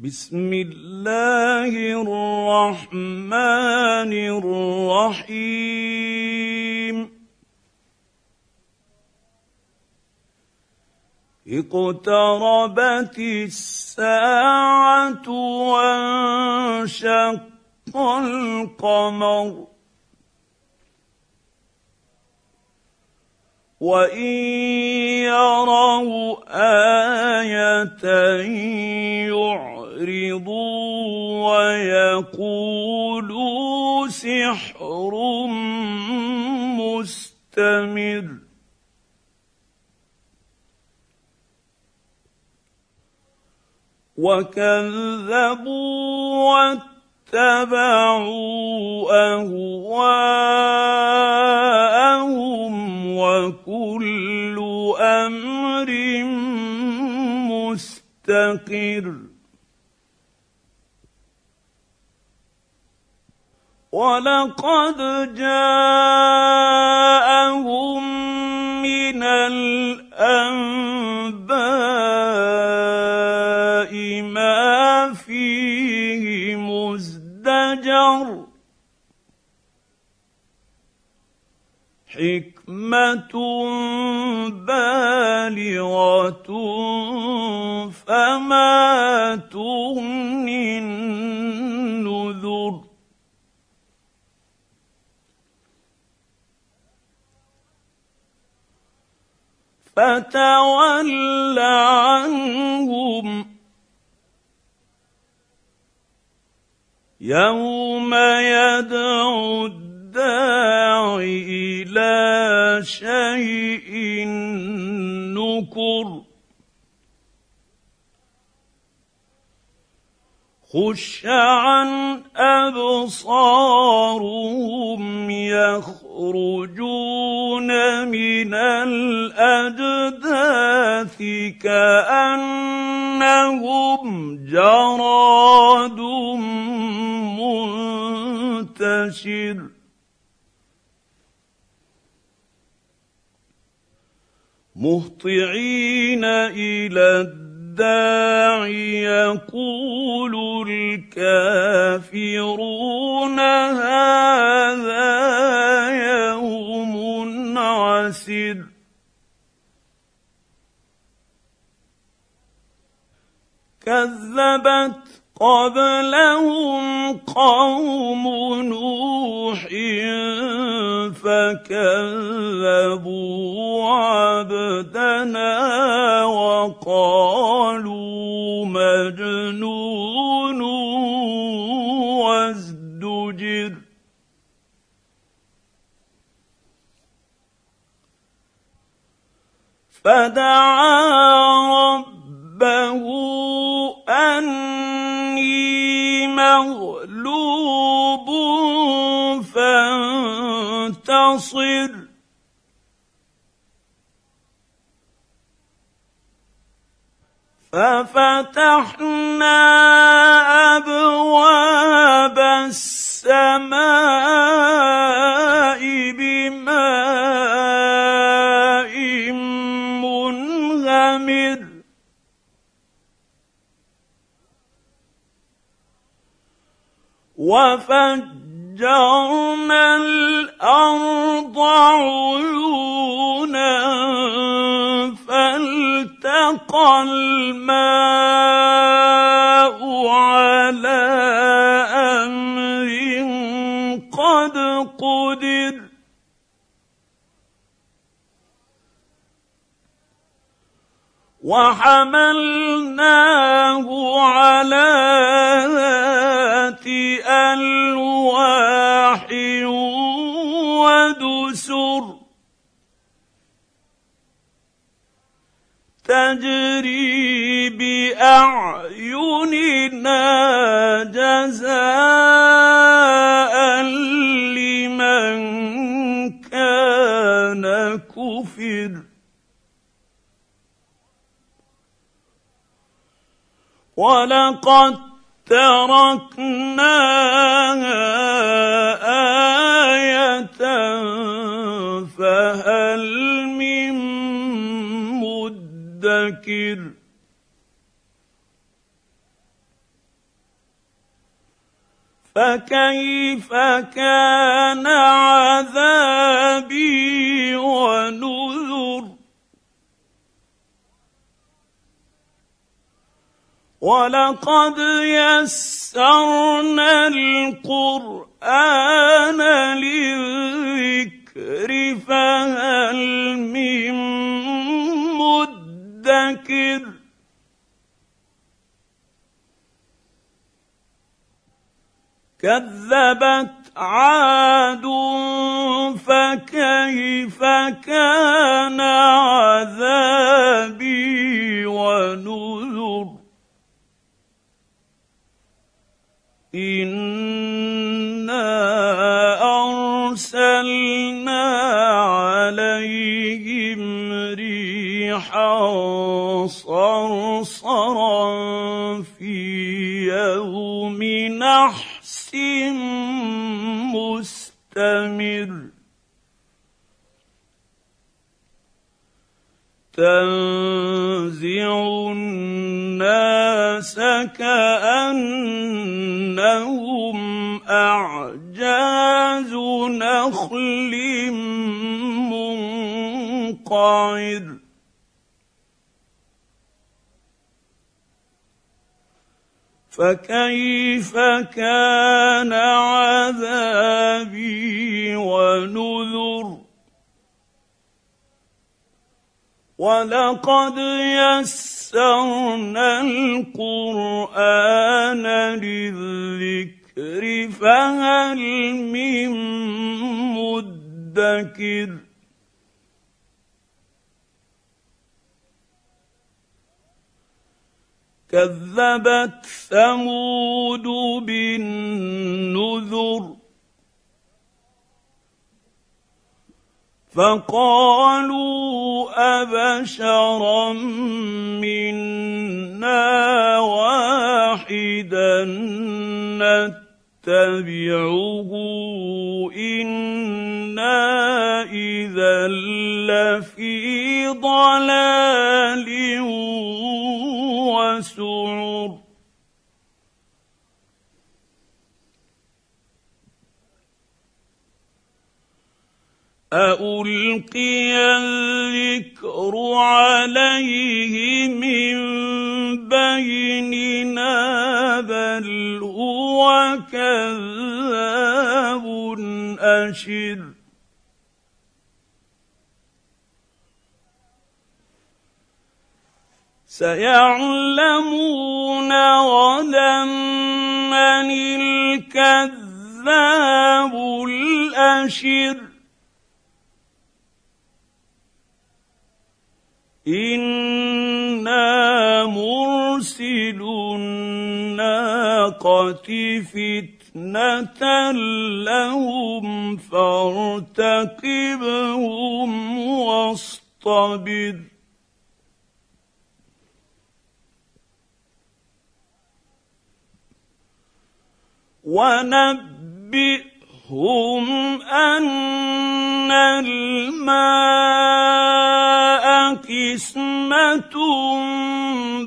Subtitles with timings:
[0.00, 3.32] بسم الله الرحمن
[5.18, 6.96] الرحيم.
[11.48, 15.30] اقتربت الساعة
[15.72, 17.40] وانشق
[17.96, 19.66] القمر.
[23.80, 24.34] وإن
[25.26, 26.36] يروا
[27.42, 28.02] آية
[29.98, 31.50] يعرضوا
[32.38, 35.14] ويقولوا سحر
[36.78, 38.38] مستمر.
[44.18, 45.64] وكذبوا
[47.32, 48.32] واتبعوا
[49.34, 50.28] أهواءهم
[53.16, 54.58] وكل
[55.00, 55.90] أمر
[57.50, 59.27] مستقر.
[63.98, 64.98] ولقد
[65.34, 66.02] جاءهم
[68.82, 69.92] من الأنباء
[74.22, 78.44] ما فيه مزدجر.
[82.08, 83.34] حكمة
[84.66, 86.48] بالغة
[87.90, 92.88] فما تغني النذر
[99.98, 103.28] فتول عنهم
[107.20, 114.24] يوم يدعو الداع إلى شيء
[115.34, 116.22] نكر
[120.72, 122.22] خش عن
[144.88, 148.66] مهطعين إلى الداع
[149.12, 150.34] يقول
[151.08, 152.18] الكافرون
[153.40, 155.08] هذا
[155.90, 158.58] يوم عسر
[163.80, 164.97] كذبت
[165.40, 168.24] قبلهم قوم
[168.62, 169.66] نوح
[171.14, 172.34] فكذبوا
[173.84, 175.54] عبدنا
[176.24, 177.46] وقالوا
[178.66, 180.60] مجنون
[182.18, 183.72] وازدجر.
[190.04, 190.98] فدعا
[191.96, 192.17] ربه
[194.08, 198.28] اني مغلوب
[200.92, 201.90] فانتصر
[207.72, 209.58] ففتحنا
[210.76, 213.78] ابواب السماء
[227.48, 228.76] وفجرنا
[229.96, 232.68] الأرض عيونا
[235.28, 238.28] فالتقى الماء.
[251.42, 253.06] وحملناه
[254.20, 254.88] على
[255.74, 256.86] ذات
[257.26, 259.26] ألواح
[260.78, 262.04] ودسر.
[266.04, 268.64] تجري بأعيننا
[271.04, 271.76] جزاء
[274.56, 275.38] لمن
[276.40, 277.64] كان
[277.98, 278.92] كفر.
[283.98, 284.94] ولقد
[285.46, 286.38] تركناها
[289.90, 290.46] آية
[292.18, 293.02] فهل
[293.58, 293.94] من
[295.18, 296.78] مدكر
[302.34, 303.50] فكيف
[303.94, 306.36] كان عذابي
[307.56, 308.37] ونذر
[313.80, 318.22] ولقد يسرنا القران
[319.78, 321.70] للذكر
[322.08, 322.96] فهل
[323.38, 323.94] من
[325.18, 326.82] مدكر
[332.42, 334.86] كذبت عاد
[336.06, 337.40] فكيف
[337.86, 339.97] كان عذابي
[356.46, 357.82] صرصرا
[359.02, 359.34] في
[360.08, 361.02] يوم
[361.38, 361.98] نحر
[363.94, 365.50] مستمر.
[369.92, 371.70] تنزع
[372.10, 373.94] الناس
[374.38, 375.58] كأنهم
[377.68, 379.54] أعجاز
[379.88, 380.92] نخل
[383.50, 384.57] منقعر.
[389.98, 391.16] فكيف
[391.56, 393.96] كان عذابي
[395.16, 396.58] ونذر؟
[399.78, 400.78] ولقد
[401.18, 404.46] يسرنا القرآن
[405.58, 407.22] للذكر
[407.60, 408.38] فهل
[408.74, 409.30] من
[410.34, 412.07] مدكر؟
[418.30, 420.86] كذبت ثمود
[421.26, 422.88] بالنذر
[427.14, 429.08] فقالوا
[429.42, 430.72] أبشرا
[431.62, 433.08] منا
[433.58, 435.44] واحدا
[437.26, 438.50] نتبعه
[439.56, 441.02] إنا
[441.62, 442.48] إذا
[443.08, 445.97] لفي ضلال
[447.98, 448.98] وسعر
[456.52, 461.98] ألقي الذكر عليه من
[462.88, 464.34] بيننا
[465.00, 468.86] بل هو كذاب
[469.60, 470.57] أشر.
[476.78, 478.40] سيعلمون
[479.18, 480.04] غدا
[480.94, 481.30] من
[482.10, 482.74] الكذاب
[484.28, 485.56] الأشر.
[490.08, 491.66] أنا
[492.26, 493.60] مرسل
[493.94, 495.28] الناقه
[496.40, 497.82] فتنه
[498.64, 500.90] لهم فارتقبهم
[502.88, 504.77] واصطبر.
[511.88, 513.38] ونبئهم
[514.82, 517.68] أن الماء
[519.54, 520.96] قسمة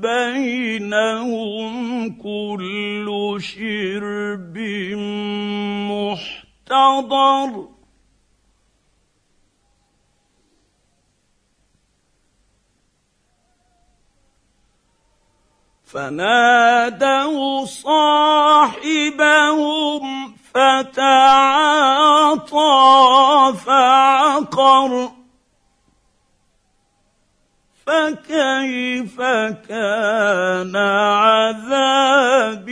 [0.00, 1.72] بينهم
[2.16, 4.56] كل شرب
[6.70, 7.81] محتضر.
[15.92, 19.12] فنادوا صاحبهم
[20.54, 21.92] فتعاطى
[23.66, 25.10] فعقر
[27.86, 29.20] فكيف
[29.68, 30.76] كان
[31.86, 32.66] عذابي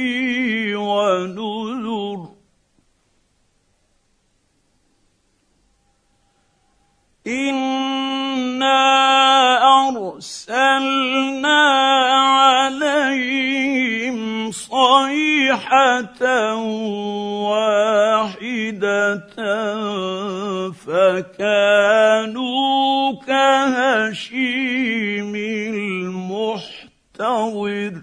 [0.74, 2.28] ونذر
[7.26, 8.80] إنا
[9.88, 10.90] ارسلنا
[15.00, 16.54] عليهم صيحه
[17.50, 19.26] واحدة
[20.72, 22.42] فكانوا
[23.26, 24.54] كهشيم
[26.54, 28.02] المحتضر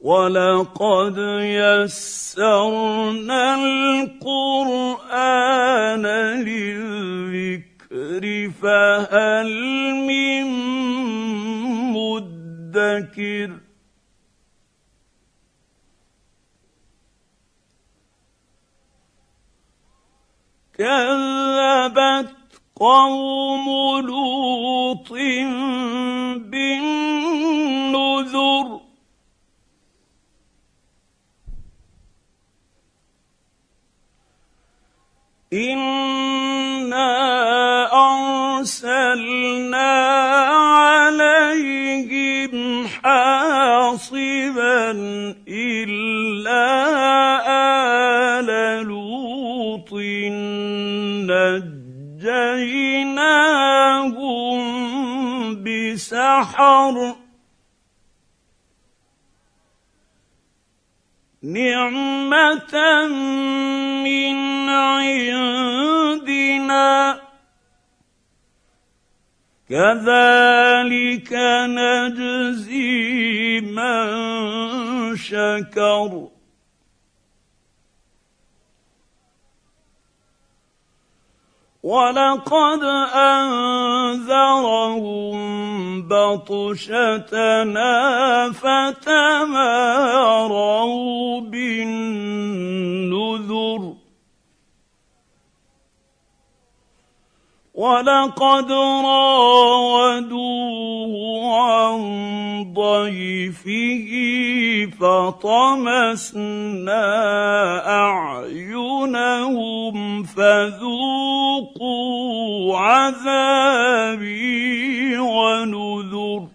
[0.00, 2.64] ولقد يسرنا
[4.24, 4.86] القران
[6.42, 7.65] للذكر
[8.06, 9.50] الدهر فهل
[10.06, 10.46] من
[11.92, 13.60] مدكر؟
[20.78, 22.36] كذبت
[22.76, 23.66] قوم
[24.06, 25.12] لوط
[26.50, 27.66] بالنذر.
[35.52, 35.95] إن
[45.48, 46.66] الا
[48.40, 49.92] ال لوط
[52.96, 54.58] نجيناهم
[55.64, 57.14] بسحر
[61.42, 62.74] نعمه
[64.04, 65.66] من عندنا
[69.68, 71.32] كذلك
[71.66, 76.28] نجزي من شكر.
[81.86, 82.82] ولقد
[83.14, 84.56] أنذرهم
[86.08, 87.92] بطشتنا
[88.52, 89.96] فتماروا
[97.86, 98.70] ولقد
[99.06, 101.14] راودوه
[101.54, 102.02] عن
[102.74, 104.10] ضيفه
[105.00, 107.06] فطمسنا
[108.02, 111.98] أعينهم فذوقوا
[112.78, 114.56] عذابي
[115.18, 116.46] ونذر.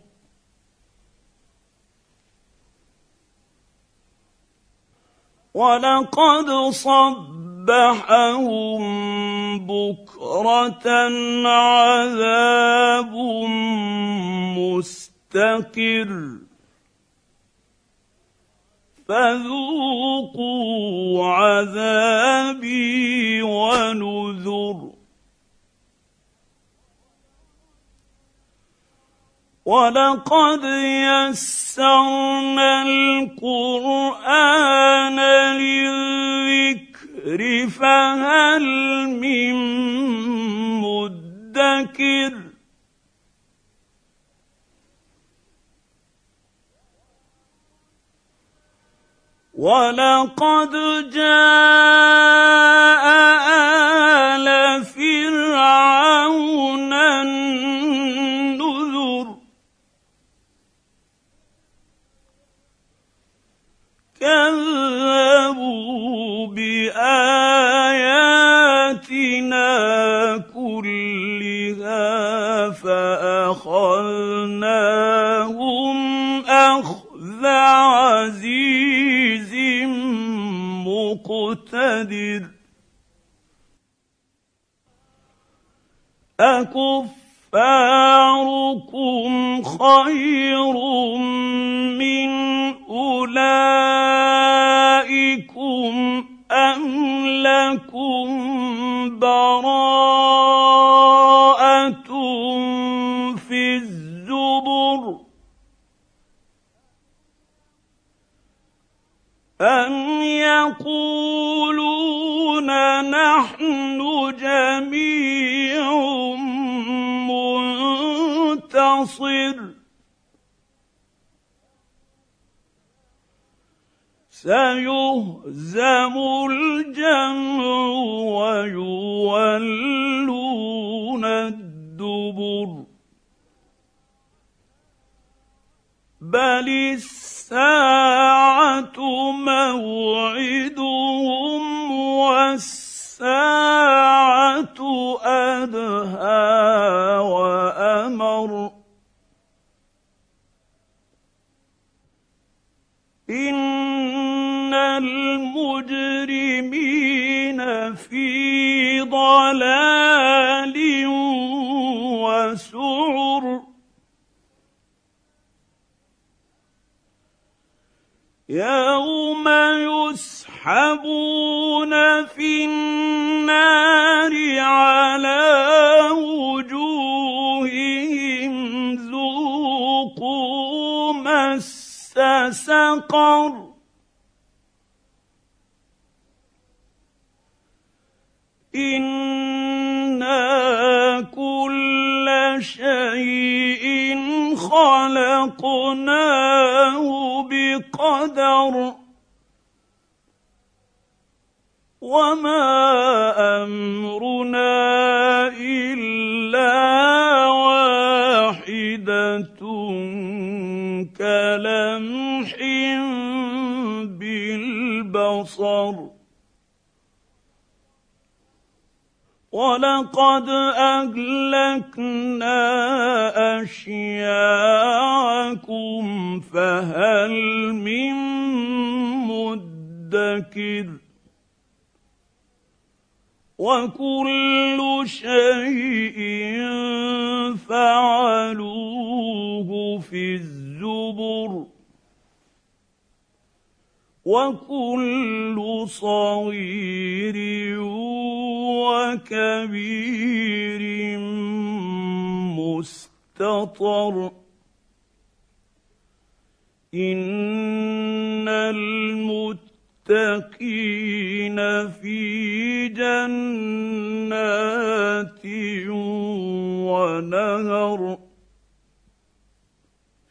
[5.53, 8.81] ولقد صبحهم
[9.59, 10.87] بكره
[11.47, 13.13] عذاب
[14.57, 16.11] مستقر
[19.07, 20.55] فذوقوا
[21.25, 22.41] عذابي
[23.41, 24.91] ونذر
[29.65, 30.63] ولقد
[31.33, 34.39] يسرنا القران
[35.57, 36.30] للذكر
[37.69, 38.65] فهل
[39.07, 39.55] من
[40.81, 42.33] مدكر.
[49.53, 50.71] ولقد
[51.09, 53.05] جاء
[54.35, 54.47] آل
[54.85, 59.27] فرعون النذر.
[64.19, 66.20] كذبوا
[66.55, 67.71] بآياتنا
[70.53, 72.09] كلها
[72.69, 74.01] فأخذناهم
[76.45, 78.61] أخذ عزيز
[80.87, 82.43] مقتدر.
[86.39, 87.23] أكفاركم
[89.63, 90.75] خير
[99.19, 100.11] براءة
[103.35, 105.17] في الزبر
[109.61, 111.41] أم يقولون
[113.11, 113.99] نحن
[114.39, 115.91] جميع
[118.91, 119.70] منتصر؟
[124.41, 126.15] سيهزم
[126.49, 127.63] الجمع
[128.41, 129.65] ويولون
[131.25, 132.83] الدبر.
[136.21, 138.11] بل الساعة
[139.31, 140.81] موعدهم
[141.91, 142.79] والساعة
[145.21, 148.71] أدهى وأمر.
[153.29, 153.70] إن
[159.03, 160.77] ضلال
[162.23, 163.61] وسعر.
[168.49, 169.47] يوم
[170.11, 171.93] يسحبون
[172.25, 177.35] في النار على وجوههم
[178.95, 180.43] ذوقوا
[181.13, 182.13] مس
[182.51, 183.70] سقر.
[188.75, 190.41] أنا
[191.21, 193.85] كل شيء
[194.55, 196.21] خلقناه
[197.49, 198.93] بقدر
[202.01, 202.63] وما
[203.63, 204.71] امرنا
[205.47, 206.71] الا
[207.47, 209.01] واحدة
[211.17, 212.55] كلمح
[214.19, 216.10] بالبصر
[219.61, 220.49] ولقد
[220.89, 222.57] أهلكنا
[223.61, 224.39] أشياعكم
[226.39, 227.33] فهل
[227.73, 228.13] من
[229.27, 230.87] مدكر؟
[233.57, 236.19] وكل شيء
[237.69, 238.89] فعلوه
[239.99, 241.70] في الزبر.
[244.25, 247.35] وكل صغير
[249.21, 250.81] وكبير
[252.57, 254.31] مستطر.
[256.93, 259.57] إن المتقين
[261.89, 263.45] في جنات
[266.89, 268.30] ونهر.